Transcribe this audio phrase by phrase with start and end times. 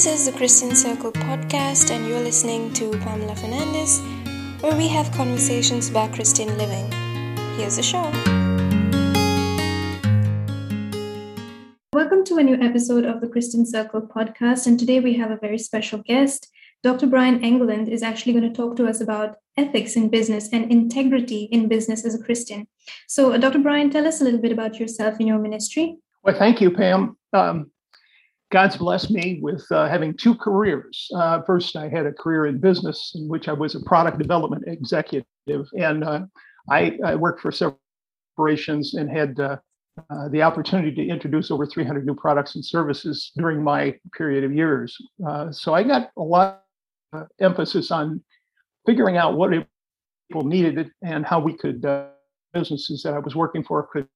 [0.00, 4.00] This is the Christian Circle podcast, and you're listening to Pamela Fernandez,
[4.62, 6.90] where we have conversations about Christian living.
[7.58, 8.04] Here's the show.
[11.92, 15.36] Welcome to a new episode of the Christian Circle podcast, and today we have a
[15.36, 16.48] very special guest.
[16.82, 17.06] Dr.
[17.06, 21.42] Brian Engelland is actually going to talk to us about ethics in business and integrity
[21.52, 22.66] in business as a Christian.
[23.06, 23.58] So, uh, Dr.
[23.58, 25.98] Brian, tell us a little bit about yourself and your ministry.
[26.22, 27.18] Well, thank you, Pam.
[27.34, 27.70] Um,
[28.50, 31.08] God's blessed me with uh, having two careers.
[31.14, 34.64] Uh, first, I had a career in business in which I was a product development
[34.66, 36.22] executive, and uh,
[36.68, 37.80] I, I, worked for several
[38.36, 39.56] corporations and had uh,
[40.10, 44.52] uh, the opportunity to introduce over 300 new products and services during my period of
[44.52, 44.96] years.
[45.26, 46.64] Uh, so I got a lot
[47.12, 48.20] of emphasis on
[48.84, 49.52] figuring out what
[50.28, 51.86] people needed and how we could
[52.52, 54.08] businesses that I was working for could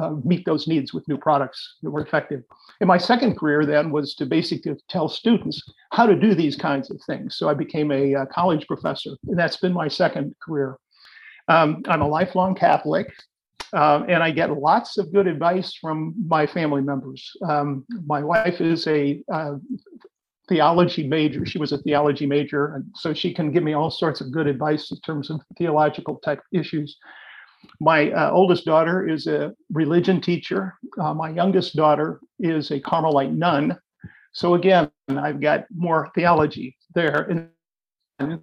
[0.00, 2.42] uh, meet those needs with new products that were effective.
[2.80, 6.90] And my second career then was to basically tell students how to do these kinds
[6.90, 7.36] of things.
[7.36, 10.78] So I became a, uh, college professor, and that's been my second career.
[11.48, 13.12] Um, I'm a lifelong Catholic,
[13.72, 17.30] uh, and I get lots of good advice from my family members.
[17.48, 19.56] Um, my wife is a uh,
[20.48, 21.46] theology major.
[21.46, 24.46] She was a theology major, and so she can give me all sorts of good
[24.46, 26.98] advice in terms of theological type issues.
[27.80, 30.74] My uh, oldest daughter is a religion teacher.
[31.00, 33.78] Uh, my youngest daughter is a Carmelite nun.
[34.32, 37.48] So again, I've got more theology there.
[38.18, 38.40] And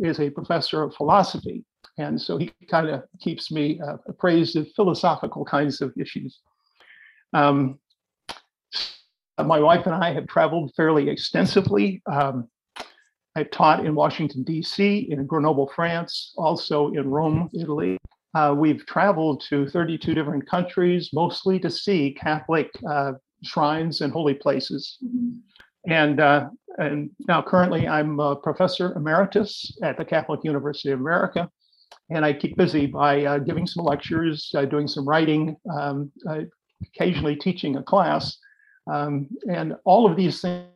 [0.00, 1.64] is a professor of philosophy.
[1.98, 6.40] And so he kind of keeps me uh, appraised of philosophical kinds of issues.
[7.32, 7.78] Um,
[9.38, 12.02] my wife and I have traveled fairly extensively.
[12.10, 12.48] Um,
[13.34, 17.98] I've taught in Washington, D.C., in Grenoble, France, also in Rome, Italy,
[18.36, 24.34] uh, we've traveled to 32 different countries, mostly to see Catholic uh, shrines and holy
[24.34, 24.98] places.
[25.02, 25.90] Mm-hmm.
[25.90, 31.50] And, uh, and now, currently, I'm a professor emeritus at the Catholic University of America.
[32.10, 36.40] And I keep busy by uh, giving some lectures, uh, doing some writing, um, uh,
[36.94, 38.36] occasionally teaching a class.
[38.86, 40.66] Um, and all of these things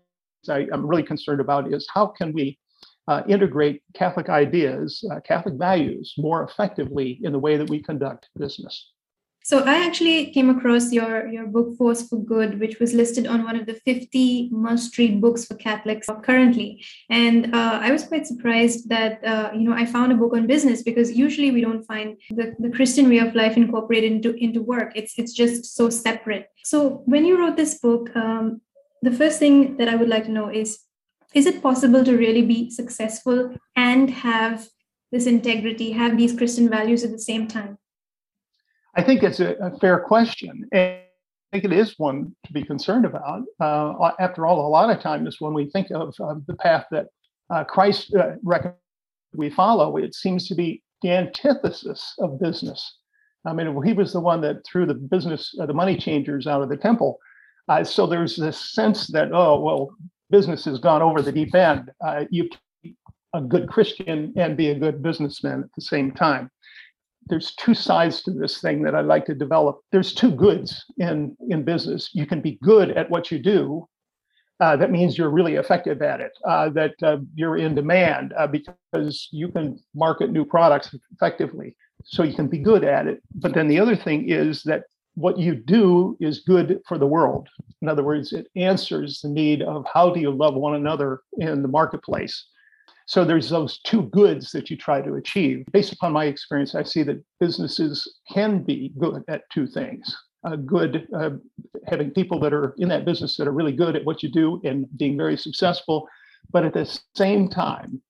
[0.48, 2.58] I, I'm really concerned about is how can we
[3.08, 8.28] uh, integrate Catholic ideas, uh, Catholic values more effectively in the way that we conduct
[8.38, 8.90] business.
[9.42, 13.42] So I actually came across your your book Force for Good, which was listed on
[13.42, 18.90] one of the 50 must-read books for Catholics currently, and uh, I was quite surprised
[18.90, 22.18] that uh, you know I found a book on business because usually we don't find
[22.30, 24.92] the, the Christian way of life incorporated into into work.
[24.94, 26.46] It's it's just so separate.
[26.62, 28.60] So when you wrote this book, um,
[29.00, 30.80] the first thing that I would like to know is
[31.34, 34.68] is it possible to really be successful and have
[35.12, 37.78] this integrity, have these Christian values at the same time?
[38.96, 40.68] I think it's a, a fair question.
[40.72, 41.00] And
[41.52, 43.42] I think it is one to be concerned about.
[43.60, 47.06] Uh, after all, a lot of times when we think of uh, the path that
[47.50, 48.78] uh, Christ uh, recommends
[49.34, 52.98] we follow, it seems to be the antithesis of business.
[53.44, 56.62] I mean, he was the one that threw the business, uh, the money changers out
[56.62, 57.18] of the temple.
[57.68, 59.96] Uh, so there's this sense that, oh, well,
[60.30, 61.90] business has gone over the deep end.
[62.04, 62.96] Uh, you can be
[63.34, 66.50] a good Christian and be a good businessman at the same time.
[67.26, 69.80] There's two sides to this thing that I'd like to develop.
[69.92, 72.10] There's two goods in, in business.
[72.12, 73.86] You can be good at what you do.
[74.58, 78.46] Uh, that means you're really effective at it, uh, that uh, you're in demand uh,
[78.46, 81.74] because you can market new products effectively.
[82.04, 83.22] So you can be good at it.
[83.34, 84.84] But then the other thing is that
[85.20, 87.48] what you do is good for the world.
[87.82, 91.62] In other words, it answers the need of how do you love one another in
[91.62, 92.46] the marketplace.
[93.06, 95.66] So there's those two goods that you try to achieve.
[95.72, 100.16] Based upon my experience, I see that businesses can be good at two things.
[100.64, 101.30] Good uh,
[101.86, 104.60] having people that are in that business that are really good at what you do
[104.64, 106.08] and being very successful,
[106.50, 108.00] but at the same time,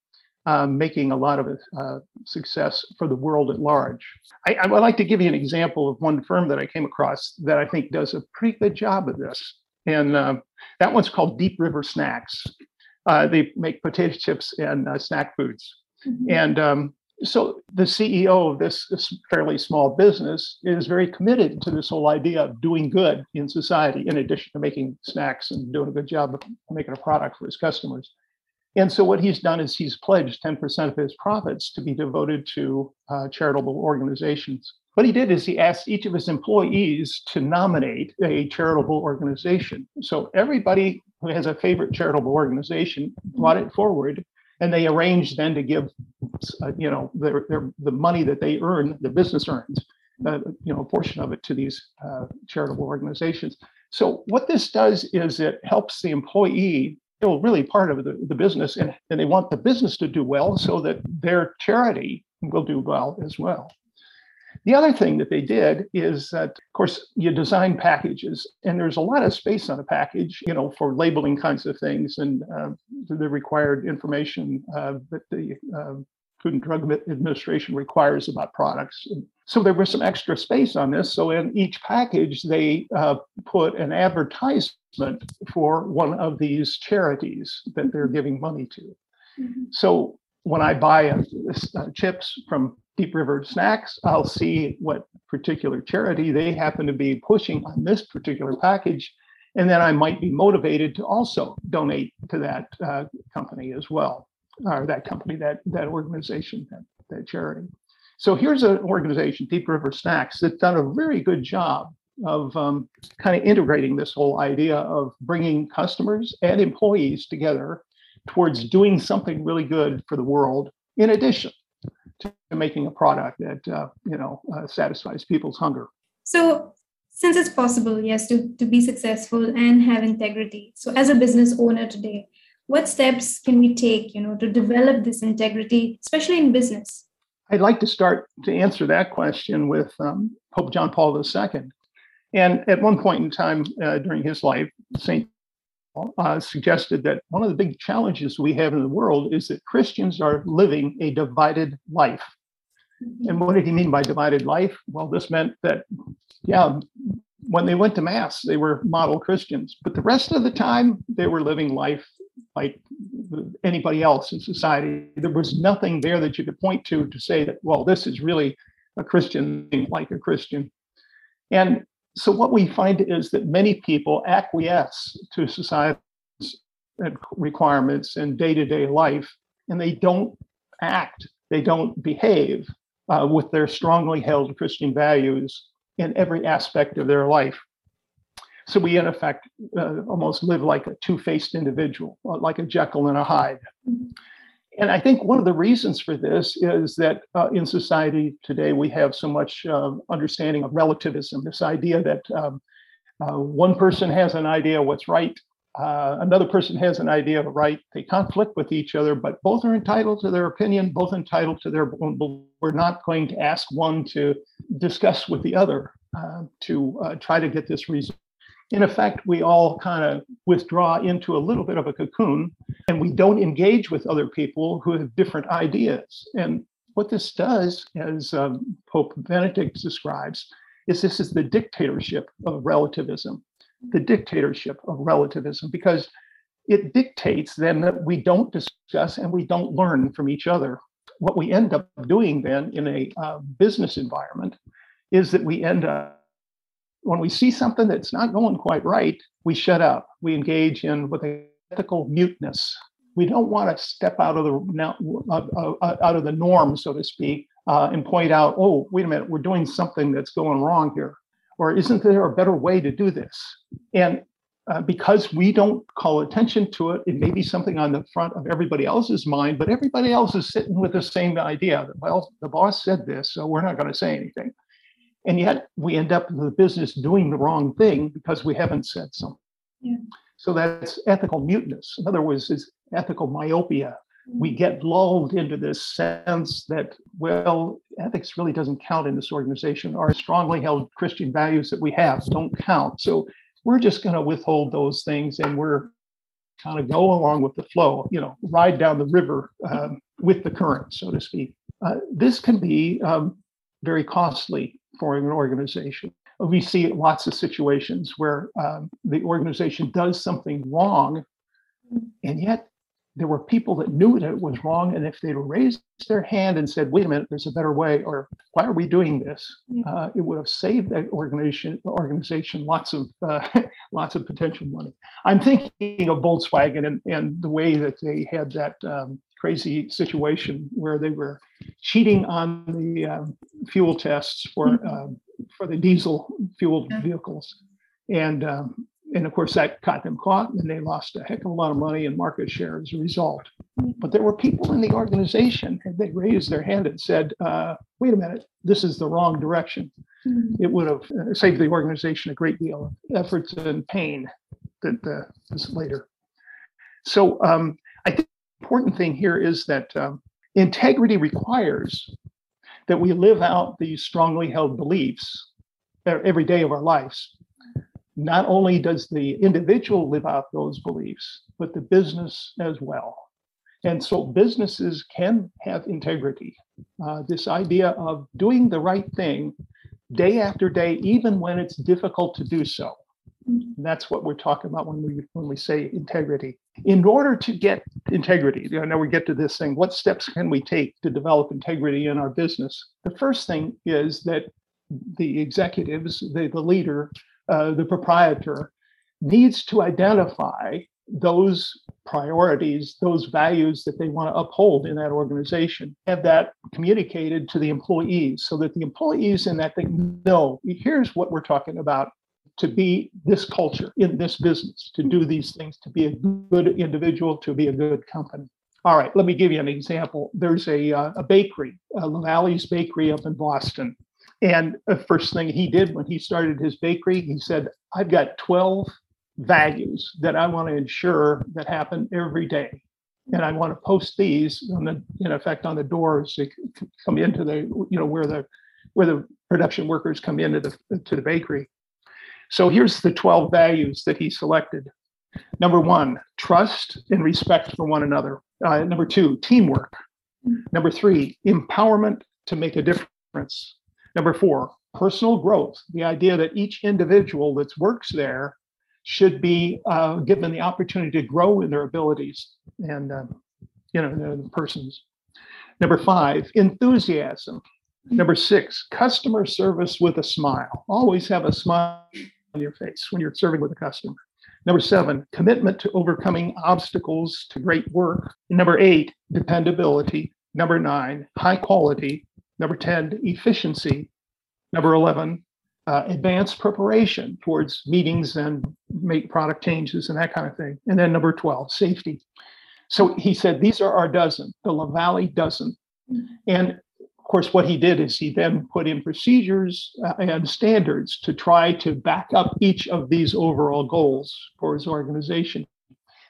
[0.45, 4.05] um, making a lot of uh, success for the world at large.
[4.47, 6.85] I, I, would like to give you an example of one firm that I came
[6.85, 9.59] across that I think does a pretty good job of this.
[9.85, 10.35] And uh,
[10.79, 12.43] that one's called Deep River Snacks.
[13.05, 15.75] Uh, they make potato chips and uh, snack foods.
[16.07, 16.31] Mm-hmm.
[16.31, 21.71] And um, so the CEO of this, this, fairly small business is very committed to
[21.71, 25.89] this whole idea of doing good in society, in addition to making snacks and doing
[25.89, 26.41] a good job of
[26.71, 28.11] making a product for his customers.
[28.75, 32.47] And so what he's done is he's pledged 10% of his profits to be devoted
[32.55, 34.73] to uh, charitable organizations.
[34.93, 39.87] What he did is he asked each of his employees to nominate a charitable organization.
[40.01, 44.23] So everybody who has a favorite charitable organization brought it forward,
[44.59, 45.89] and they arranged then to give,
[46.61, 49.85] uh, you know, their, their, the money that they earn, the business earns,
[50.25, 53.57] uh, you know, a portion of it to these uh, charitable organizations.
[53.91, 58.33] So what this does is it helps the employee still really part of the, the
[58.33, 62.63] business and, and they want the business to do well so that their charity will
[62.63, 63.71] do well as well.
[64.65, 68.97] The other thing that they did is that, of course, you design packages, and there's
[68.97, 72.43] a lot of space on a package, you know, for labeling kinds of things and
[72.55, 72.71] uh,
[73.07, 76.01] the required information uh, that the uh,
[76.41, 79.07] Food and Drug Administration requires about products.
[79.45, 81.13] So there was some extra space on this.
[81.13, 83.15] So in each package, they uh,
[83.45, 88.81] put an advertisement for one of these charities that they're giving money to.
[89.39, 89.63] Mm-hmm.
[89.71, 91.19] So when I buy a,
[91.75, 97.15] a, chips from Deep River Snacks, I'll see what particular charity they happen to be
[97.15, 99.13] pushing on this particular package.
[99.55, 104.27] And then I might be motivated to also donate to that uh, company as well,
[104.65, 107.67] or that company, that, that organization, that, that charity.
[108.17, 111.93] So here's an organization, Deep River Snacks, that's done a very good job
[112.25, 112.87] of um,
[113.19, 117.81] kind of integrating this whole idea of bringing customers and employees together
[118.29, 121.51] towards doing something really good for the world in addition
[122.19, 125.87] to making a product that uh, you know uh, satisfies people's hunger
[126.23, 126.73] so
[127.09, 131.55] since it's possible yes to, to be successful and have integrity so as a business
[131.59, 132.27] owner today
[132.71, 137.05] what steps can we take you know to develop this integrity especially in business
[137.51, 141.61] i'd like to start to answer that question with um, pope john paul ii
[142.33, 145.27] and at one point in time uh, during his life st
[146.17, 149.65] uh, suggested that one of the big challenges we have in the world is that
[149.65, 152.23] Christians are living a divided life.
[153.27, 154.77] And what did he mean by divided life?
[154.87, 155.83] Well, this meant that,
[156.45, 156.79] yeah,
[157.41, 161.03] when they went to Mass, they were model Christians, but the rest of the time,
[161.09, 162.07] they were living life
[162.55, 162.79] like
[163.63, 165.09] anybody else in society.
[165.15, 168.19] There was nothing there that you could point to to say that, well, this is
[168.21, 168.57] really
[168.97, 170.71] a Christian thing, like a Christian.
[171.49, 176.01] And so what we find is that many people acquiesce to society's
[177.37, 179.33] requirements in day-to-day life,
[179.69, 180.37] and they don't
[180.81, 182.67] act, they don't behave
[183.09, 185.67] uh, with their strongly held Christian values
[185.97, 187.57] in every aspect of their life.
[188.67, 193.07] So we, in effect, uh, almost live like a two-faced individual, uh, like a Jekyll
[193.07, 193.59] and a Hyde.
[194.79, 198.71] And I think one of the reasons for this is that uh, in society today,
[198.71, 202.61] we have so much uh, understanding of relativism, this idea that um,
[203.19, 205.37] uh, one person has an idea of what's right,
[205.77, 207.79] uh, another person has an idea of right.
[207.93, 211.69] They conflict with each other, but both are entitled to their opinion, both entitled to
[211.69, 212.17] their own.
[212.59, 214.35] We're not going to ask one to
[214.79, 215.93] discuss with the other
[216.61, 218.15] to try to get this reason
[218.71, 222.55] in effect, we all kind of withdraw into a little bit of a cocoon
[222.87, 226.27] and we don't engage with other people who have different ideas.
[226.35, 226.63] And
[226.93, 230.47] what this does, as um, Pope Benedict describes,
[230.87, 233.43] is this is the dictatorship of relativism,
[233.91, 236.09] the dictatorship of relativism, because
[236.67, 240.79] it dictates then that we don't discuss and we don't learn from each other.
[241.19, 244.55] What we end up doing then in a uh, business environment
[245.11, 246.20] is that we end up
[247.03, 250.07] when we see something that's not going quite right, we shut up.
[250.21, 252.77] We engage in what they ethical muteness.
[253.15, 257.47] We don't want to step out of the out of the norm, so to speak,
[257.67, 261.15] uh, and point out, oh, wait a minute, we're doing something that's going wrong here,
[261.57, 263.37] or isn't there a better way to do this?
[263.93, 264.21] And
[264.71, 268.33] uh, because we don't call attention to it, it may be something on the front
[268.33, 272.31] of everybody else's mind, but everybody else is sitting with the same idea that, well,
[272.41, 274.53] the boss said this, so we're not going to say anything.
[275.25, 278.85] And yet we end up in the business doing the wrong thing because we haven't
[278.85, 279.37] said something.
[279.81, 279.97] Yeah.
[280.37, 281.95] So that's ethical muteness.
[281.99, 283.97] In other words, it's ethical myopia.
[284.27, 284.57] We mm-hmm.
[284.57, 289.95] get lulled into this sense that, well, ethics really doesn't count in this organization.
[289.95, 293.01] Our strongly held Christian values that we have don't count.
[293.01, 293.27] So
[293.63, 295.89] we're just going to withhold those things and we're
[296.61, 300.43] kind of go along with the flow, you know, ride down the river um, with
[300.43, 301.53] the current, so to speak.
[301.85, 303.37] Uh, this can be um,
[303.83, 306.13] very costly for an organization.
[306.39, 311.25] We see lots of situations where um, the organization does something wrong,
[312.23, 312.67] and yet
[313.15, 314.95] there were people that knew that it was wrong.
[314.95, 318.03] And if they'd raised their hand and said, wait a minute, there's a better way,
[318.03, 319.43] or why are we doing this?
[319.87, 323.45] Uh, it would have saved that organization organization lots of uh,
[323.91, 324.93] lots of potential money.
[325.25, 330.69] I'm thinking of Volkswagen and, and the way that they had that um, crazy situation
[330.71, 331.39] where they were
[331.81, 333.35] cheating on the um,
[333.69, 335.19] fuel tests for um,
[335.57, 337.63] for the diesel fueled vehicles,
[338.09, 341.47] and um, and of course that got them caught, and they lost a heck of
[341.47, 343.41] a lot of money and market share as a result.
[343.79, 343.91] Mm-hmm.
[343.97, 347.75] But there were people in the organization, and they raised their hand and said, uh,
[347.99, 349.91] "Wait a minute, this is the wrong direction."
[350.27, 350.63] Mm-hmm.
[350.63, 354.29] It would have uh, saved the organization a great deal of efforts and pain
[354.83, 355.23] that uh,
[355.71, 356.07] later
[357.05, 358.11] So um, I
[358.61, 360.21] important thing here is that um,
[360.55, 362.15] integrity requires
[362.87, 365.51] that we live out these strongly held beliefs
[366.05, 367.35] every day of our lives.
[368.15, 373.17] Not only does the individual live out those beliefs, but the business as well.
[373.83, 376.55] And so businesses can have integrity.
[377.03, 379.53] Uh, this idea of doing the right thing
[380.13, 382.93] day after day, even when it's difficult to do so.
[383.47, 386.59] And that's what we're talking about when we when we say integrity.
[386.85, 389.75] In order to get integrity, you know, now we get to this thing.
[389.75, 392.87] What steps can we take to develop integrity in our business?
[393.03, 394.45] The first thing is that
[395.17, 397.11] the executives, the, the leader,
[397.49, 398.71] uh, the proprietor,
[399.21, 405.95] needs to identify those priorities, those values that they want to uphold in that organization,
[406.07, 411.15] have that communicated to the employees so that the employees in that thing know here's
[411.15, 412.09] what we're talking about
[412.57, 416.79] to be this culture in this business, to do these things, to be a good
[416.79, 418.47] individual, to be a good company.
[418.83, 420.31] All right, let me give you an example.
[420.33, 423.95] There's a, uh, a bakery, uh, LaValley's Bakery up in Boston.
[424.41, 428.39] And the first thing he did when he started his bakery, he said, I've got
[428.39, 428.87] 12
[429.37, 432.81] values that I want to ensure that happen every day.
[433.33, 436.49] And I want to post these on the, in effect, on the doors to
[437.05, 437.57] come into the,
[437.89, 438.45] you know, where the,
[438.93, 441.69] where the production workers come into the, to the bakery.
[442.51, 444.89] So here's the 12 values that he selected.
[445.61, 448.41] Number one, trust and respect for one another.
[448.65, 449.93] Uh, number two, teamwork.
[450.73, 453.77] Number three, empowerment to make a difference.
[454.15, 455.75] Number four, personal growth.
[455.93, 458.57] The idea that each individual that works there
[459.03, 463.23] should be uh, given the opportunity to grow in their abilities and uh,
[463.93, 465.05] you know the persons.
[465.79, 467.61] Number five, enthusiasm.
[468.09, 470.83] Number six, customer service with a smile.
[470.89, 472.03] Always have a smile
[472.59, 474.15] your face when you're serving with a customer.
[474.65, 478.33] Number seven, commitment to overcoming obstacles to great work.
[478.49, 480.33] Number eight, dependability.
[480.53, 482.27] Number nine, high quality.
[482.59, 484.09] Number 10, efficiency.
[484.73, 485.43] Number 11,
[485.87, 490.77] uh, advanced preparation towards meetings and make product changes and that kind of thing.
[490.87, 492.21] And then number 12, safety.
[492.87, 495.75] So he said, these are our dozen, the LaValley dozen.
[496.47, 496.77] And of
[497.31, 501.71] course, what he did is he then put in procedures uh, and standards to try
[501.73, 505.65] to back up each of these overall goals for his organization.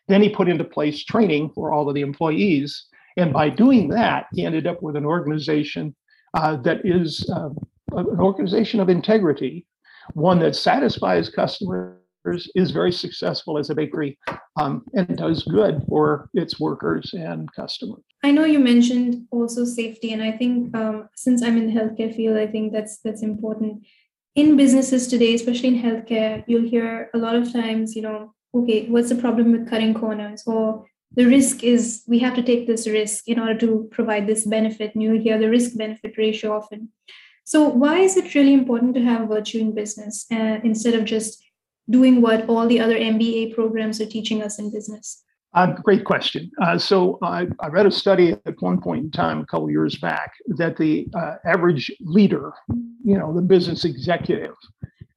[0.08, 2.86] Then he put into place training for all of the employees.
[3.18, 5.96] And by doing that, he ended up with an organization
[6.34, 7.50] uh, that is uh,
[7.94, 9.66] an organization of integrity,
[10.14, 14.18] one that satisfies customers, is very successful as a bakery,
[14.60, 18.04] um, and does good for its workers and customers.
[18.24, 22.16] I know you mentioned also safety, and I think um, since I'm in the healthcare
[22.16, 23.86] field, I think that's that's important.
[24.36, 28.88] In businesses today, especially in healthcare, you'll hear a lot of times, you know, okay,
[28.88, 30.44] what's the problem with cutting corners?
[30.46, 34.46] Or the risk is we have to take this risk in order to provide this
[34.46, 34.94] benefit.
[34.94, 36.90] And you hear the risk benefit ratio often.
[37.44, 41.44] So, why is it really important to have virtue in business uh, instead of just
[41.92, 45.24] doing what all the other MBA programs are teaching us in business?
[45.54, 46.50] Uh, great question.
[46.62, 49.98] Uh, so I, I, read a study at one point in time, a couple years
[49.98, 52.54] back, that the uh, average leader,
[53.04, 54.56] you know, the business executive,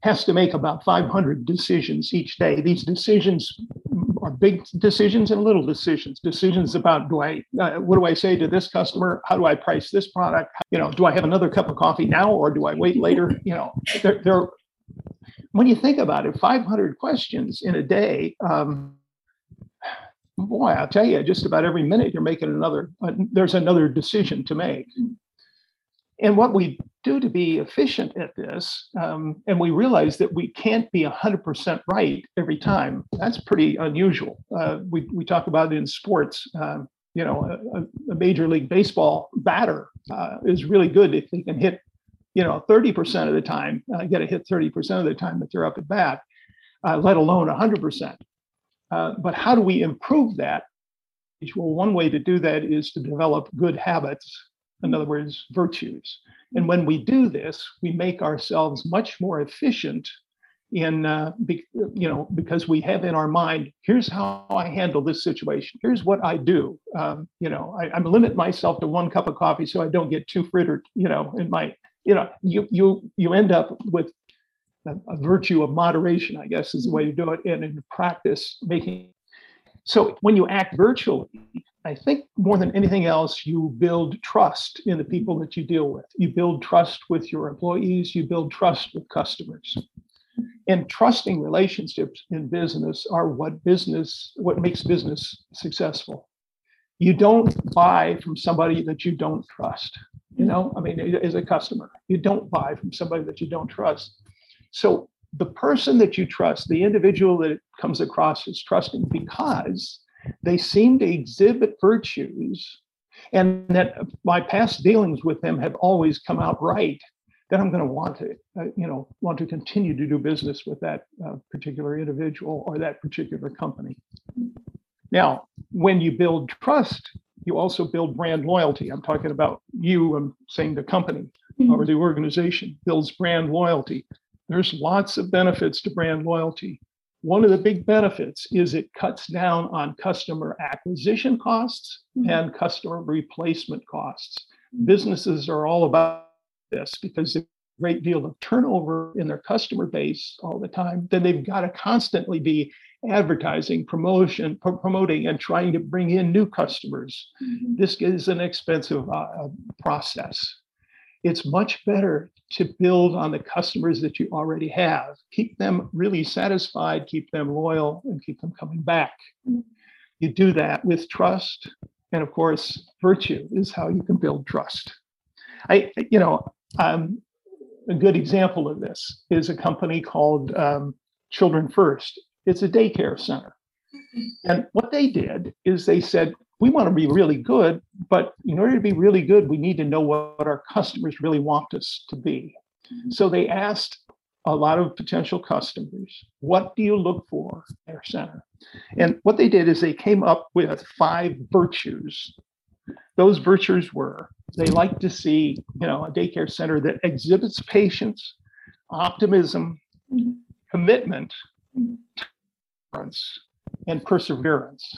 [0.02, 2.60] has to make about 500 decisions each day.
[2.60, 3.58] These decisions
[4.22, 6.18] are big decisions and little decisions.
[6.18, 9.22] Decisions about do I, uh, what do I say to this customer?
[9.24, 10.50] How do I price this product?
[10.70, 13.40] You know, do I have another cup of coffee now or do I wait later?
[13.44, 14.48] You know, they're, they're
[15.54, 18.34] when you think about it, 500 questions in a day.
[18.44, 18.96] Um,
[20.36, 22.90] boy, I'll tell you, just about every minute you're making another.
[23.00, 24.88] Uh, there's another decision to make.
[26.20, 30.48] And what we do to be efficient at this, um, and we realize that we
[30.48, 33.04] can't be 100% right every time.
[33.12, 34.42] That's pretty unusual.
[34.56, 36.50] Uh, we, we talk about it in sports.
[36.60, 41.42] Um, you know, a, a, major league baseball batter uh, is really good if they
[41.42, 41.78] can hit,
[42.34, 45.50] you know, 30% of the time, uh, get a hit 30% of the time that
[45.52, 46.20] they're up at bat,
[46.86, 48.16] uh, let alone 100%.
[48.90, 50.64] Uh, but how do we improve that?
[51.56, 54.34] Well, one way to do that is to develop good habits
[54.84, 56.20] in other words, virtues.
[56.54, 60.08] And when we do this, we make ourselves much more efficient
[60.72, 61.64] in, uh, be,
[61.94, 65.78] you know, because we have in our mind, here's how I handle this situation.
[65.82, 66.78] Here's what I do.
[66.96, 70.10] Um, you know, I, I limit myself to one cup of coffee so I don't
[70.10, 74.10] get too frittered, you know, in my, you know, you, you, you end up with
[74.86, 77.40] a, a virtue of moderation, I guess is the way to do it.
[77.44, 79.14] And in practice, making
[79.84, 81.28] so when you act virtually,
[81.84, 85.90] I think more than anything else, you build trust in the people that you deal
[85.90, 86.06] with.
[86.16, 89.76] You build trust with your employees, you build trust with customers.
[90.66, 96.28] And trusting relationships in business are what business, what makes business successful.
[96.98, 99.98] You don't buy from somebody that you don't trust.
[100.36, 103.68] You know, I mean, as a customer, you don't buy from somebody that you don't
[103.68, 104.20] trust.
[104.72, 110.00] So the person that you trust, the individual that comes across as trusting because
[110.42, 112.80] they seem to exhibit virtues
[113.32, 117.00] and that my past dealings with them have always come out right
[117.50, 120.64] then i'm going to want to uh, you know want to continue to do business
[120.66, 123.96] with that uh, particular individual or that particular company.
[125.10, 127.10] Now when you build trust
[127.44, 131.26] you also build brand loyalty i'm talking about you i'm saying the company
[131.60, 131.72] mm-hmm.
[131.72, 134.04] or the organization builds brand loyalty
[134.48, 136.80] there's lots of benefits to brand loyalty
[137.24, 142.28] one of the big benefits is it cuts down on customer acquisition costs mm-hmm.
[142.28, 144.46] and customer replacement costs.
[144.84, 146.26] Businesses are all about
[146.70, 147.46] this because a
[147.80, 151.68] great deal of turnover in their customer base all the time, then they've got to
[151.70, 152.72] constantly be
[153.10, 157.30] advertising, promotion, pro- promoting, and trying to bring in new customers.
[157.42, 157.76] Mm-hmm.
[157.76, 159.48] This is an expensive uh,
[159.82, 160.56] process.
[161.22, 166.22] It's much better to build on the customers that you already have, keep them really
[166.22, 169.12] satisfied, keep them loyal, and keep them coming back.
[170.20, 171.68] You do that with trust.
[172.12, 174.94] And of course, virtue is how you can build trust.
[175.68, 177.22] I, you know, um,
[177.88, 180.94] a good example of this is a company called um,
[181.30, 182.20] Children First.
[182.46, 183.54] It's a daycare center.
[184.44, 188.58] And what they did is they said, we want to be really good, but in
[188.58, 192.04] order to be really good, we need to know what our customers really want us
[192.08, 192.54] to be.
[192.92, 193.10] Mm-hmm.
[193.10, 193.98] So they asked
[194.46, 198.44] a lot of potential customers, what do you look for in our center?
[198.98, 202.34] And what they did is they came up with five virtues.
[203.16, 208.34] Those virtues were they like to see, you know, a daycare center that exhibits patience,
[208.90, 209.80] optimism,
[210.12, 210.32] mm-hmm.
[210.70, 211.32] commitment,
[211.76, 213.08] mm-hmm.
[213.88, 214.94] and perseverance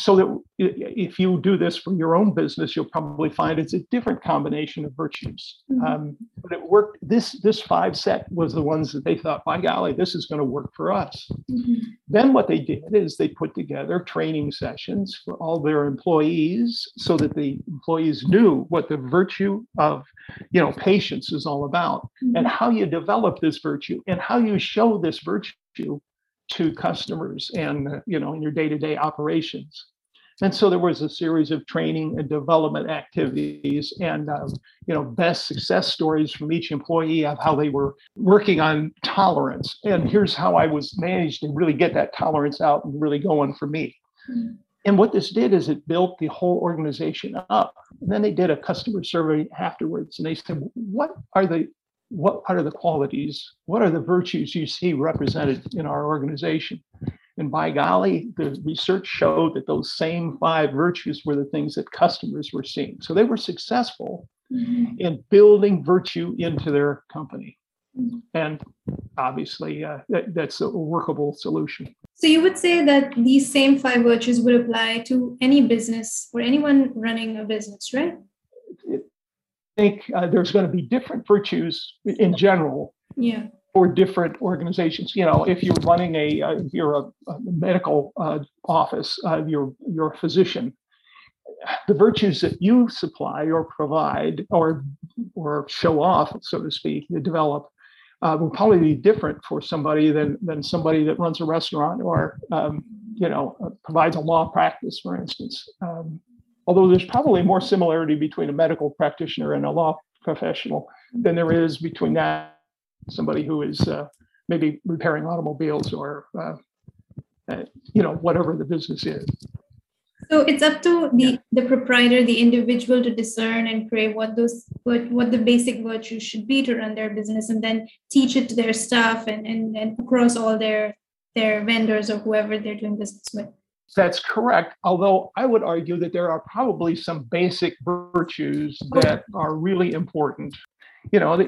[0.00, 3.80] so that if you do this for your own business, you'll probably find it's a
[3.90, 5.62] different combination of virtues.
[5.70, 5.84] Mm-hmm.
[5.84, 6.98] Um, but it worked.
[7.02, 10.38] This this five set was the ones that they thought, by golly, this is going
[10.38, 11.30] to work for us.
[11.50, 11.74] Mm-hmm.
[12.08, 17.16] Then what they did is they put together training sessions for all their employees, so
[17.18, 20.04] that the employees knew what the virtue of,
[20.50, 22.36] you know, patience is all about, mm-hmm.
[22.36, 26.00] and how you develop this virtue, and how you show this virtue
[26.50, 29.86] to customers and you know in your day-to-day operations
[30.42, 34.52] and so there was a series of training and development activities and um,
[34.86, 39.78] you know best success stories from each employee of how they were working on tolerance
[39.84, 43.54] and here's how i was managed to really get that tolerance out and really going
[43.54, 43.94] for me
[44.30, 44.52] mm-hmm.
[44.86, 48.50] and what this did is it built the whole organization up and then they did
[48.50, 51.68] a customer survey afterwards and they said what are the
[52.10, 56.82] what are the qualities, what are the virtues you see represented in our organization?
[57.40, 61.90] And by golly, the research showed that those same five virtues were the things that
[61.90, 62.98] customers were seeing.
[63.00, 64.96] So they were successful mm-hmm.
[64.98, 67.56] in building virtue into their company.
[67.98, 68.18] Mm-hmm.
[68.34, 68.60] And
[69.16, 71.94] obviously, uh, that, that's a workable solution.
[72.12, 76.42] So you would say that these same five virtues would apply to any business or
[76.42, 78.18] anyone running a business, right?
[78.92, 78.98] I
[79.78, 83.46] think uh, there's going to be different virtues in general yeah.
[83.72, 85.14] For different organizations.
[85.14, 89.72] You know, if you're running a, uh, you're a, a medical uh, office, uh, you're
[89.86, 90.74] you're a physician.
[91.88, 94.84] The virtues that you supply or provide or
[95.34, 97.68] or show off, so to speak, you develop,
[98.22, 102.38] uh, will probably be different for somebody than than somebody that runs a restaurant or
[102.52, 105.68] um, you know uh, provides a law practice, for instance.
[105.80, 106.20] Um,
[106.66, 111.52] although there's probably more similarity between a medical practitioner and a law professional than there
[111.52, 112.59] is between that
[113.10, 114.06] somebody who is uh,
[114.48, 116.56] maybe repairing automobiles or uh,
[117.50, 119.26] uh, you know whatever the business is
[120.30, 124.64] so it's up to the the proprietor the individual to discern and pray what those
[124.84, 128.48] what, what the basic virtues should be to run their business and then teach it
[128.48, 130.96] to their staff and and, and across all their
[131.34, 133.48] their vendors or whoever they're doing business with
[133.96, 134.76] that's correct.
[134.84, 140.56] Although I would argue that there are probably some basic virtues that are really important.
[141.12, 141.40] You know,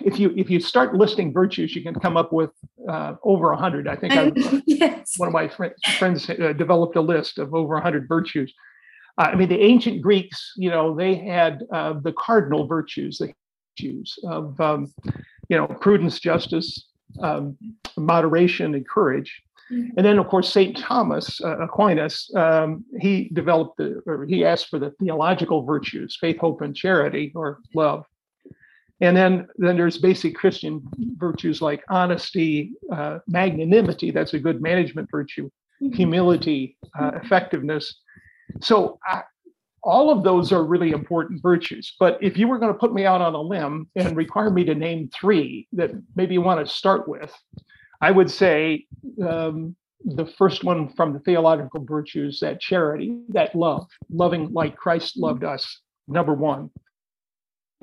[0.00, 2.50] if you if you start listing virtues, you can come up with
[2.88, 3.86] uh, over a hundred.
[3.86, 4.32] I think I,
[4.66, 5.18] yes.
[5.18, 8.52] one of my friends, friends uh, developed a list of over a hundred virtues.
[9.18, 13.32] Uh, I mean, the ancient Greeks, you know, they had uh, the cardinal virtues, the
[13.76, 14.92] virtues of, um,
[15.48, 16.88] you know, prudence, justice,
[17.20, 17.56] um,
[17.96, 19.42] moderation, and courage.
[19.72, 19.90] Mm-hmm.
[19.96, 20.76] And then, of course, St.
[20.76, 26.38] Thomas uh, Aquinas, um, he developed the, or he asked for the theological virtues, faith,
[26.38, 28.04] hope, and charity, or love.
[29.00, 30.82] And then, then there's basic Christian
[31.16, 34.10] virtues like honesty, uh, magnanimity.
[34.10, 35.50] That's a good management virtue.
[35.80, 35.94] Mm-hmm.
[35.94, 38.00] Humility, uh, effectiveness.
[38.60, 39.22] So I,
[39.82, 41.94] all of those are really important virtues.
[42.00, 44.64] But if you were going to put me out on a limb and require me
[44.64, 47.32] to name three that maybe you want to start with,
[48.00, 48.86] I would say
[49.26, 55.16] um, the first one from the theological virtues that charity, that love, loving like Christ
[55.16, 56.70] loved us, number one.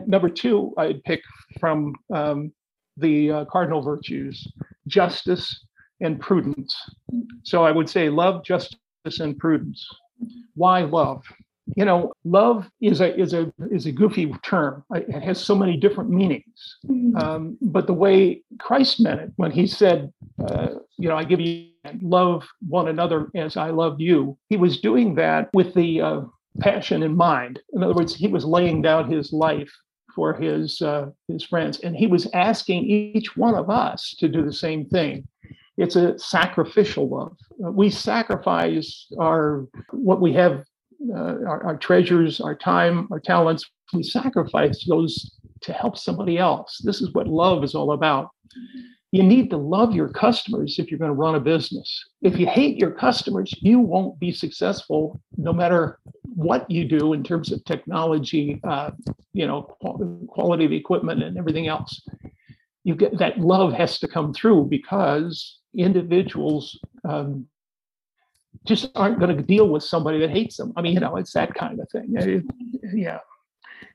[0.06, 1.22] Number two, I'd pick
[1.60, 2.52] from um,
[2.98, 4.48] the uh, cardinal virtues
[4.88, 5.66] justice
[6.02, 6.76] and prudence.
[7.44, 8.78] So I would say love, justice,
[9.20, 9.88] and prudence.
[10.56, 11.24] Why love?
[11.76, 14.84] you know, love is a is a is a goofy term.
[14.94, 16.78] It has so many different meanings.
[16.86, 17.18] Mm-hmm.
[17.18, 20.14] Um, but the way Christ meant it when he said,
[20.48, 21.70] uh, "You know, I give you
[22.02, 26.22] love one another as I love you," he was doing that with the uh,
[26.60, 27.60] passion in mind.
[27.74, 29.74] In other words, he was laying down his life
[30.16, 34.44] for his uh, his friends, and he was asking each one of us to do
[34.44, 35.28] the same thing.
[35.78, 37.38] It's a sacrificial love.
[37.60, 40.64] We sacrifice our what we have
[41.14, 46.82] uh, our, our, treasures, our time, our talents, we sacrifice those to help somebody else.
[46.84, 48.30] This is what love is all about.
[49.16, 52.04] You need to love your customers if you're going to run a business.
[52.22, 57.24] If you hate your customers, you won't be successful no matter what you do in
[57.24, 58.92] terms of technology, uh,
[59.32, 59.62] you know,
[60.28, 62.02] quality of equipment and everything else.
[62.84, 67.48] You get that love has to come through because individuals um,
[68.66, 70.74] just aren't going to deal with somebody that hates them.
[70.76, 72.44] I mean, you know, it's that kind of thing.
[72.94, 73.20] Yeah.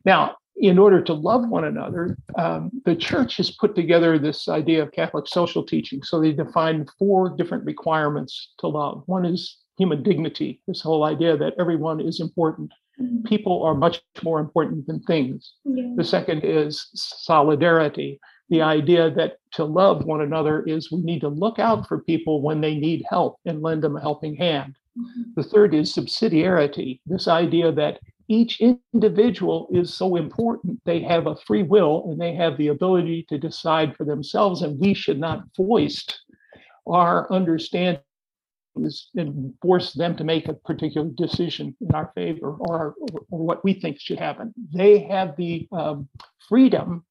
[0.06, 4.82] Now, in order to love one another, um, the church has put together this idea
[4.82, 6.02] of Catholic social teaching.
[6.02, 9.02] So they define four different requirements to love.
[9.06, 12.70] One is human dignity, this whole idea that everyone is important.
[13.00, 13.22] Mm-hmm.
[13.22, 15.54] People are much more important than things.
[15.64, 15.94] Yeah.
[15.96, 18.20] The second is solidarity
[18.50, 22.42] the idea that to love one another is we need to look out for people
[22.42, 24.74] when they need help and lend them a helping hand.
[24.98, 25.22] Mm-hmm.
[25.36, 30.80] The third is subsidiarity, this idea that each individual is so important.
[30.84, 34.78] They have a free will and they have the ability to decide for themselves, and
[34.78, 36.20] we should not foist
[36.86, 38.00] our understanding
[39.16, 42.94] and force them to make a particular decision in our favor or,
[43.30, 44.54] or what we think should happen.
[44.72, 46.08] They have the um,
[46.48, 47.04] freedom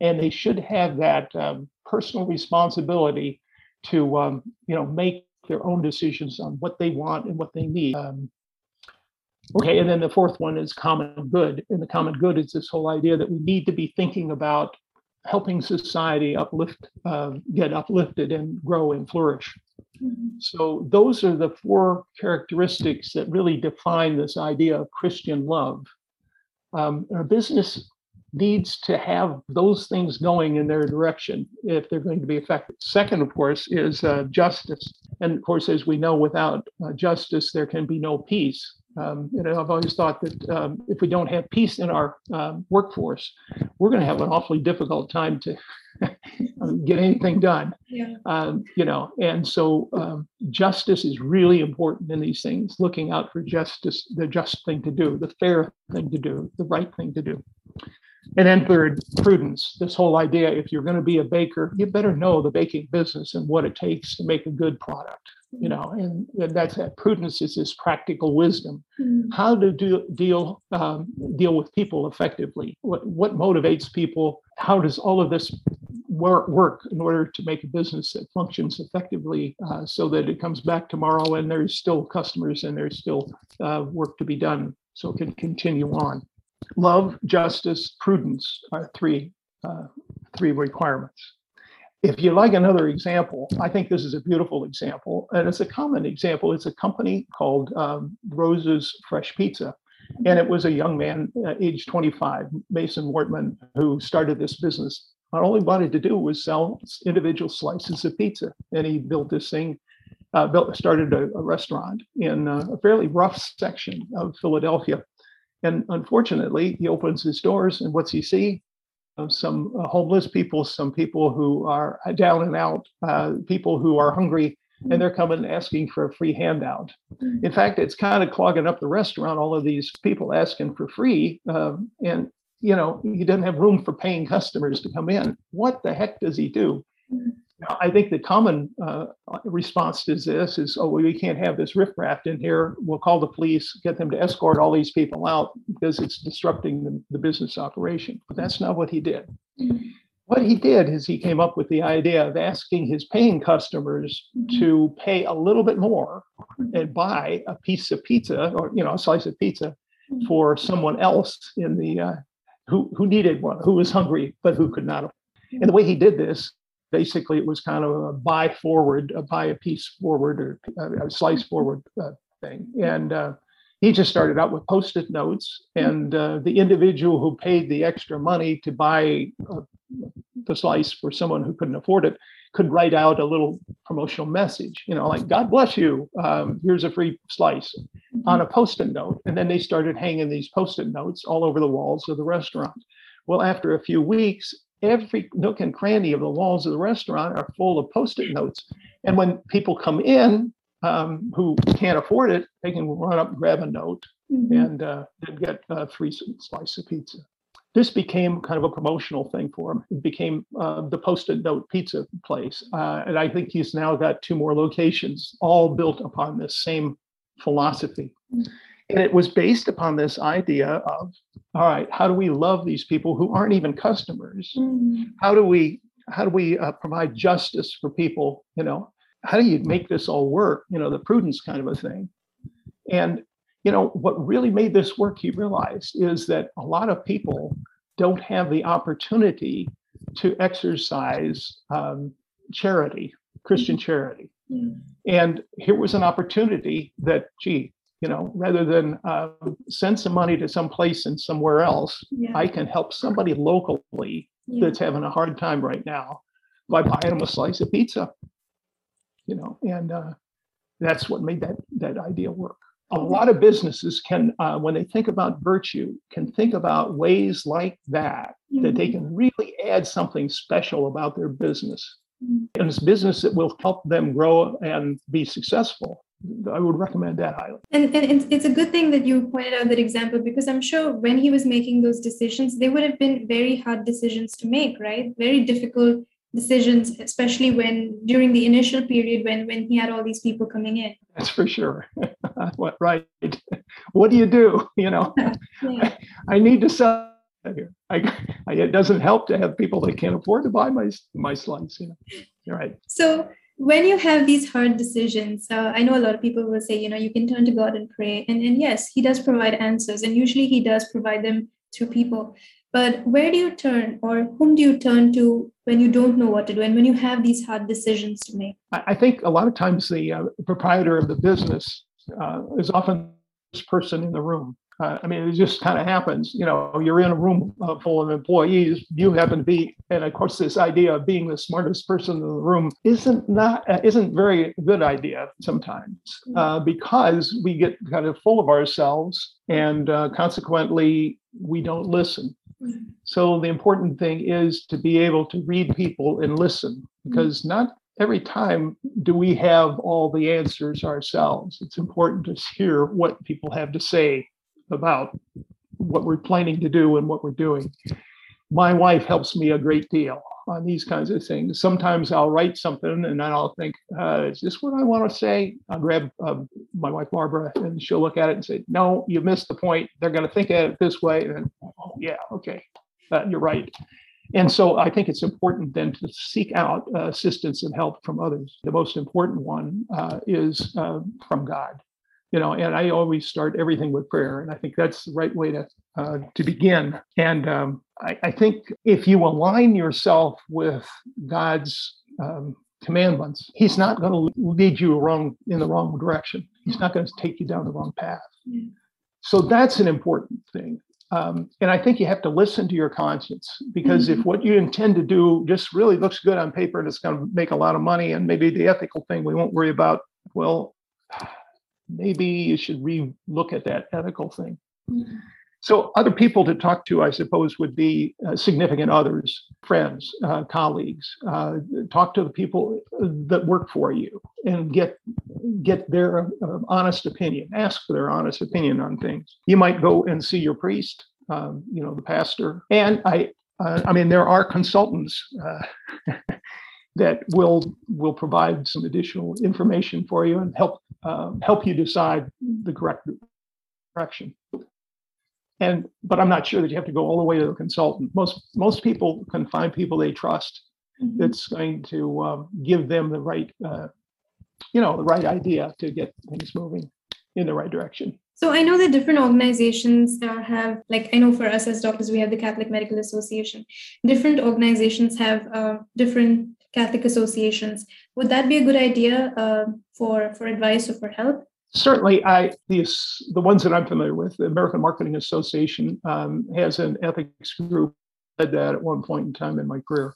[0.00, 3.40] and they should have that um, personal responsibility
[3.86, 7.66] to um, you know make their own decisions on what they want and what they
[7.66, 7.96] need.
[7.96, 8.30] Um,
[9.56, 12.68] okay, and then the fourth one is common good, and the common good is this
[12.68, 14.76] whole idea that we need to be thinking about
[15.26, 19.54] helping society uplift, uh, get uplifted, and grow and flourish.
[20.02, 20.38] Mm-hmm.
[20.38, 25.84] So those are the four characteristics that really define this idea of Christian love.
[26.72, 27.90] Um, our business
[28.32, 32.76] needs to have those things going in their direction if they're going to be effective.
[32.78, 34.92] Second, of course, is uh, justice.
[35.20, 38.74] And of course, as we know, without uh, justice, there can be no peace.
[38.96, 42.16] Um, you know, I've always thought that um, if we don't have peace in our
[42.32, 43.32] um, workforce,
[43.78, 45.56] we're going to have an awfully difficult time to
[46.84, 47.74] get anything done.
[47.88, 48.14] Yeah.
[48.26, 52.76] Um, you know, and so um, justice is really important in these things.
[52.78, 56.64] Looking out for justice, the just thing to do, the fair thing to do, the
[56.64, 57.42] right thing to do.
[58.36, 59.76] And then third, prudence.
[59.80, 62.88] This whole idea if you're going to be a baker, you better know the baking
[62.92, 65.28] business and what it takes to make a good product.
[65.52, 68.84] You know, and, that's that prudence is this practical wisdom.
[69.00, 69.30] Mm-hmm.
[69.32, 72.78] How to do, deal um, deal with people effectively.
[72.82, 74.42] What what motivates people?
[74.58, 75.52] How does all of this
[76.08, 80.40] work, work in order to make a business that functions effectively, uh, so that it
[80.40, 84.76] comes back tomorrow and there's still customers and there's still uh, work to be done,
[84.94, 86.22] so it can continue on
[86.76, 89.32] love, justice, prudence are three
[89.64, 89.86] uh,
[90.36, 91.34] three requirements.
[92.02, 95.66] If you like another example, I think this is a beautiful example, and it's a
[95.66, 96.54] common example.
[96.54, 99.74] It's a company called um, Rosa's Fresh Pizza,
[100.24, 105.10] and it was a young man, uh, age 25, Mason Wartman, who started this business.
[105.34, 109.50] All he wanted to do was sell individual slices of pizza, and he built this
[109.50, 109.78] thing.
[110.32, 115.04] Uh, built started a, a restaurant in uh, a fairly rough section of Philadelphia,
[115.62, 118.62] and unfortunately, he opens his doors, and what's he see?
[119.18, 123.98] Uh, some uh, homeless people, some people who are down and out, uh, people who
[123.98, 124.56] are hungry,
[124.90, 126.90] and they're coming asking for a free handout.
[127.14, 127.44] Mm-hmm.
[127.44, 129.38] In fact, it's kind of clogging up the restaurant.
[129.38, 132.28] All of these people asking for free, um, and
[132.60, 135.36] you know he doesn't have room for paying customers to come in.
[135.50, 136.84] What the heck does he do?
[137.74, 137.88] Mm-hmm.
[137.88, 139.06] I think the common uh,
[139.44, 142.74] response to this is, oh, we can't have this riffraff in here.
[142.78, 146.84] We'll call the police, get them to escort all these people out because it's disrupting
[146.84, 148.20] the, the business operation.
[148.28, 149.26] But that's not what he did.
[149.60, 149.88] Mm-hmm.
[150.30, 154.28] What he did is he came up with the idea of asking his paying customers
[154.38, 154.60] mm-hmm.
[154.60, 156.22] to pay a little bit more
[156.72, 159.74] and buy a piece of pizza or you know a slice of pizza
[160.08, 160.24] mm-hmm.
[160.28, 162.12] for someone else in the uh,
[162.68, 165.12] who who needed one, who was hungry but who could not.
[165.50, 166.52] And the way he did this,
[166.90, 171.06] basically, it was kind of a buy forward, a buy a piece forward or a,
[171.06, 173.12] a slice forward uh, thing, and.
[173.12, 173.32] Uh,
[173.80, 178.18] he just started out with post-it notes and uh, the individual who paid the extra
[178.18, 179.60] money to buy uh,
[180.46, 182.16] the slice for someone who couldn't afford it
[182.52, 186.84] could write out a little promotional message you know like god bless you um, here's
[186.84, 187.74] a free slice
[188.26, 191.66] on a post-it note and then they started hanging these post-it notes all over the
[191.66, 192.74] walls of the restaurant
[193.26, 197.36] well after a few weeks every nook and cranny of the walls of the restaurant
[197.36, 198.64] are full of post-it notes
[199.04, 203.60] and when people come in um, who can't afford it, they can run up grab
[203.60, 204.52] a note mm-hmm.
[204.52, 205.04] and uh,
[205.40, 207.18] get a free slice of pizza.
[207.74, 209.84] This became kind of a promotional thing for him.
[209.90, 214.22] It became uh, the post-it note pizza place, uh, and I think he's now got
[214.22, 216.98] two more locations, all built upon this same
[217.40, 218.10] philosophy.
[218.34, 218.50] Mm-hmm.
[218.90, 221.12] And it was based upon this idea of,
[221.54, 224.52] all right, how do we love these people who aren't even customers?
[224.56, 225.02] Mm-hmm.
[225.20, 228.44] How do we how do we uh, provide justice for people?
[228.56, 228.92] You know,
[229.24, 230.64] how do you make this all work?
[230.70, 232.08] You know, the prudence kind of a thing.
[232.90, 233.22] And,
[233.62, 237.56] you know, what really made this work, he realized, is that a lot of people
[237.96, 239.68] don't have the opportunity
[240.16, 242.12] to exercise um,
[242.52, 243.84] charity, Christian mm-hmm.
[243.84, 244.30] charity.
[244.50, 244.80] Mm.
[245.06, 249.28] And here was an opportunity that, gee, you know, rather than uh,
[249.68, 252.30] send some money to some place and somewhere else, yeah.
[252.34, 254.66] I can help somebody locally yeah.
[254.66, 256.20] that's having a hard time right now
[256.68, 258.10] by buying them a slice of pizza
[259.30, 260.10] you know, and uh,
[260.80, 262.56] that's what made that that idea work.
[262.92, 267.46] A lot of businesses can, uh, when they think about virtue, can think about ways
[267.46, 268.64] like that mm-hmm.
[268.64, 269.06] that they mm-hmm.
[269.06, 272.46] can really add something special about their business, mm-hmm.
[272.58, 276.04] and it's business that will help them grow and be successful.
[276.52, 277.58] I would recommend that highly.
[277.70, 280.92] And, and it's a good thing that you pointed out that example because I'm sure
[280.92, 284.78] when he was making those decisions, they would have been very hard decisions to make,
[284.78, 285.14] right?
[285.16, 286.04] Very difficult
[286.34, 290.76] decisions especially when during the initial period when when he had all these people coming
[290.76, 290.94] in.
[291.16, 291.86] That's for sure.
[292.56, 293.06] What right.
[293.92, 294.68] What do you do?
[294.76, 295.12] You know?
[295.16, 295.32] Yeah.
[295.62, 295.98] I,
[296.36, 297.12] I, need to sell
[297.54, 297.72] here.
[297.90, 297.96] I,
[298.46, 301.78] I, it doesn't help to have people that can't afford to buy my my slides
[301.80, 301.98] you know?
[302.44, 302.76] You're right.
[302.86, 303.28] So
[303.68, 306.76] when you have these hard decisions uh, i know a lot of people will say
[306.82, 309.54] you know you can turn to god and pray and, and yes he does provide
[309.54, 312.34] answers and usually he does provide them to people
[312.72, 316.30] but where do you turn or whom do you turn to when you don't know
[316.30, 318.56] what to do and when you have these hard decisions to make?
[318.72, 321.84] I think a lot of times the uh, proprietor of the business
[322.20, 323.10] uh, is often
[323.52, 324.56] this person in the room.
[324.80, 326.32] Uh, I mean, it just kind of happens.
[326.34, 328.86] You know, you're in a room uh, full of employees.
[328.94, 332.22] You happen to be, and of course, this idea of being the smartest person in
[332.22, 336.36] the room isn't not uh, isn't very good idea sometimes mm-hmm.
[336.38, 342.34] uh, because we get kind of full of ourselves, and uh, consequently, we don't listen.
[342.62, 342.90] Mm-hmm.
[343.04, 347.74] So the important thing is to be able to read people and listen because not
[347.98, 351.58] every time do we have all the answers ourselves.
[351.60, 354.26] It's important to hear what people have to say
[354.70, 355.18] about
[355.76, 357.72] what we're planning to do and what we're doing.
[358.50, 361.60] My wife helps me a great deal on these kinds of things.
[361.60, 365.16] Sometimes I'll write something and then I'll think, uh, is this what I want to
[365.16, 365.56] say?
[365.68, 366.40] I'll grab uh,
[366.76, 369.88] my wife, Barbara, and she'll look at it and say, no, you missed the point.
[370.00, 371.24] They're going to think of it this way.
[371.26, 372.64] And oh, yeah, okay,
[373.12, 373.72] uh, you're right.
[374.34, 378.20] And so I think it's important then to seek out uh, assistance and help from
[378.20, 378.58] others.
[378.64, 381.80] The most important one uh, is uh, from God
[382.32, 385.34] you know and i always start everything with prayer and i think that's the right
[385.34, 385.66] way to
[385.96, 386.98] uh, to begin.
[387.16, 390.88] And um, I, I, think if you align yourself with
[391.26, 396.48] god's um, commandments he's not going to lead you wrong in the wrong direction.
[396.64, 398.20] He's not going to take you down the wrong path.
[399.22, 400.80] So that's an important thing.
[401.12, 404.20] Um, and I think you have to listen to your conscience because mm-hmm.
[404.20, 407.18] if what you intend to do just really looks good on paper and it's going
[407.18, 410.00] to make a lot of money and maybe the ethical thing we won't worry about,
[410.34, 410.74] well,
[411.96, 414.58] maybe you should re-look at that ethical thing.
[414.90, 415.16] Mm-hmm.
[415.62, 420.44] So other people to talk to, I suppose, would be uh, significant others, friends, uh,
[420.44, 421.14] colleagues.
[421.26, 421.56] Uh,
[421.92, 424.96] talk to the people that work for you and get
[425.62, 427.50] get their uh, honest opinion.
[427.54, 429.36] Ask for their honest opinion on things.
[429.46, 432.62] You might go and see your priest, um, you know, the pastor.
[432.70, 433.30] And I,
[433.62, 436.12] uh, I mean, there are consultants uh,
[436.96, 442.30] that will will provide some additional information for you and help um, help you decide
[442.62, 443.08] the correct
[443.94, 444.34] direction.
[445.60, 447.54] and but I'm not sure that you have to go all the way to the
[447.54, 448.10] consultant.
[448.14, 450.62] Most most people can find people they trust
[451.00, 451.18] mm-hmm.
[451.18, 453.88] that's going to um, give them the right, uh,
[454.72, 456.90] you know, the right idea to get things moving
[457.36, 458.18] in the right direction.
[458.34, 462.10] So I know that different organizations uh, have, like I know for us as doctors,
[462.10, 463.66] we have the Catholic Medical Association.
[464.02, 467.86] Different organizations have uh, different Catholic associations.
[468.16, 471.44] Would that be a good idea uh, for for advice or for help?
[471.72, 472.86] Certainly, I the
[473.32, 477.94] the ones that I'm familiar with, the American Marketing Association um, has an ethics group.
[478.38, 480.14] Did that at one point in time in my career.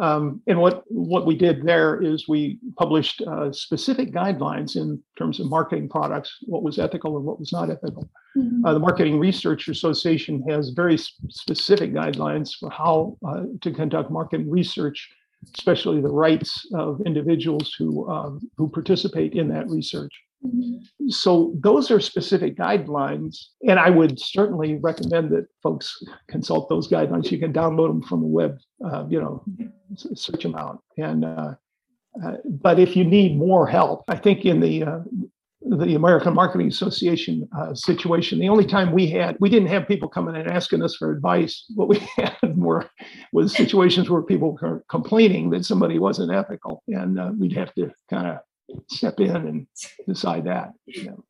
[0.00, 5.40] Um, and what what we did there is we published uh, specific guidelines in terms
[5.40, 8.08] of marketing products, what was ethical and what was not ethical.
[8.36, 8.66] Mm-hmm.
[8.66, 14.50] Uh, the Marketing Research Association has very specific guidelines for how uh, to conduct marketing
[14.50, 15.10] research,
[15.54, 20.12] especially the rights of individuals who um, who participate in that research.
[20.44, 21.08] Mm-hmm.
[21.08, 23.36] So those are specific guidelines,
[23.68, 27.30] and I would certainly recommend that folks consult those guidelines.
[27.30, 29.44] You can download them from the web, uh, you know,
[30.14, 30.82] search them out.
[30.98, 31.54] And uh,
[32.24, 34.98] uh, but if you need more help, I think in the uh,
[35.68, 40.08] the American Marketing Association uh, situation, the only time we had we didn't have people
[40.08, 41.64] coming and asking us for advice.
[41.74, 42.90] What we had more
[43.32, 47.90] was situations where people were complaining that somebody wasn't ethical, and uh, we'd have to
[48.08, 48.38] kind of
[48.90, 49.66] step in and
[50.06, 50.72] decide that.
[50.86, 51.24] You know.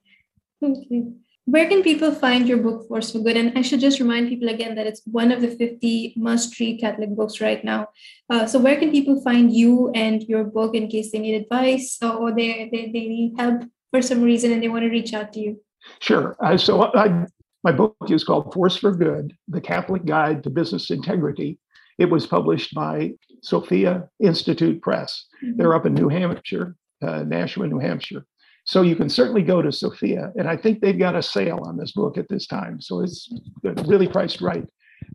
[0.62, 1.04] Okay.
[1.46, 3.36] Where can people find your book, Force for Good?
[3.36, 6.80] And I should just remind people again that it's one of the 50 must read
[6.80, 7.86] Catholic books right now.
[8.28, 11.98] Uh, so, where can people find you and your book in case they need advice
[12.02, 13.62] or they, they, they need help
[13.96, 15.60] for some reason and they want to reach out to you?
[16.00, 16.36] Sure.
[16.40, 17.26] Uh, so, I,
[17.64, 21.58] my book is called Force for Good The Catholic Guide to Business Integrity.
[21.98, 25.26] It was published by Sophia Institute Press.
[25.42, 25.56] Mm-hmm.
[25.56, 28.24] They're up in New Hampshire uh, Nashua, New Hampshire.
[28.64, 31.76] So you can certainly go to Sophia, and I think they've got a sale on
[31.76, 33.32] this book at this time, so it's
[33.62, 34.66] really priced right.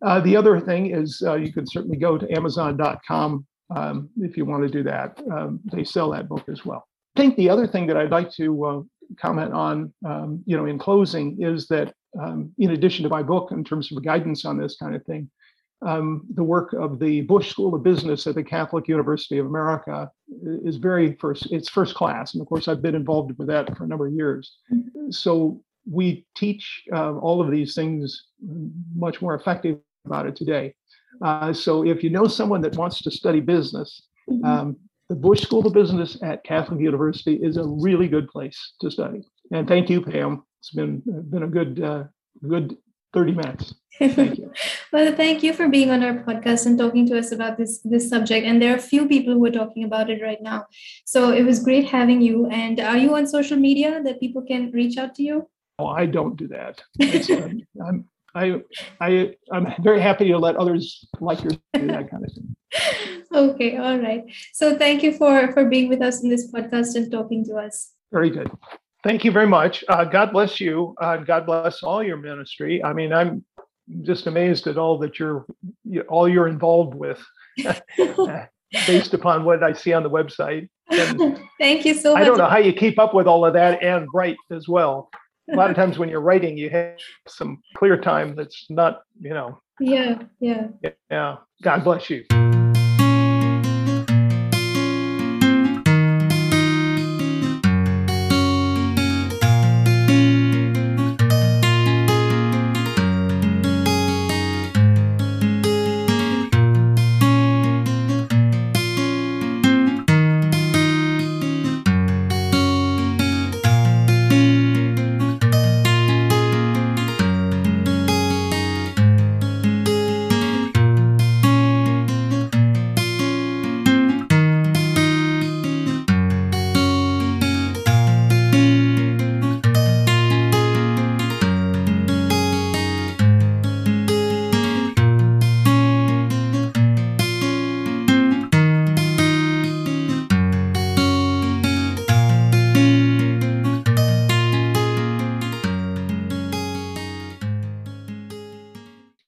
[0.02, 4.46] Uh, the other thing is uh, you can certainly go to Amazon.com um, if you
[4.46, 5.20] want to do that.
[5.30, 6.88] Um, they sell that book as well.
[7.15, 8.82] I think the other thing that I'd like to uh,
[9.19, 13.52] comment on, um, you know, in closing, is that um, in addition to my book,
[13.52, 15.30] in terms of guidance on this kind of thing,
[15.86, 20.12] um, the work of the Busch School of Business at the Catholic University of America
[20.63, 22.34] is very first, it's first class.
[22.34, 24.58] And of course, I've been involved with that for a number of years.
[25.10, 28.28] So we teach uh, all of these things
[28.95, 30.76] much more effective about it today.
[31.24, 34.45] Uh, so if you know someone that wants to study business, mm-hmm.
[34.45, 34.78] um,
[35.12, 39.21] the Busch School of Business at Catholic University is a really good place to study.
[39.52, 40.43] And thank you, Pam.
[40.60, 42.04] It's been been a good uh,
[42.47, 42.78] good
[43.13, 43.74] 30 minutes.
[44.00, 44.54] Thank you.
[44.93, 48.08] well, thank you for being on our podcast and talking to us about this this
[48.08, 48.45] subject.
[48.47, 50.63] And there are a few people who are talking about it right now.
[51.04, 52.47] So it was great having you.
[52.47, 55.50] And are you on social media that people can reach out to you?
[55.78, 56.82] Oh, I don't do that.
[57.36, 58.62] Um, I'm, I,
[59.02, 62.56] I, I'm very happy to let others like yours do that kind of thing.
[63.34, 64.23] okay, all right.
[64.53, 67.93] So thank you for for being with us in this podcast and talking to us.
[68.12, 68.51] Very good.
[69.03, 69.84] Thank you very much.
[69.88, 70.95] Uh, God bless you.
[71.01, 72.84] Uh, God bless all your ministry.
[72.84, 73.43] I mean, I'm
[74.03, 75.45] just amazed at all that you're,
[76.07, 77.21] all you're involved with,
[78.88, 80.69] based upon what I see on the website.
[80.89, 82.21] And Thank you so much.
[82.21, 85.10] I don't know how you keep up with all of that and write as well.
[85.51, 89.34] A lot of times when you're writing, you have some clear time that's not, you
[89.34, 89.60] know.
[89.79, 90.67] Yeah, yeah.
[91.10, 91.38] Yeah.
[91.62, 92.23] God bless you.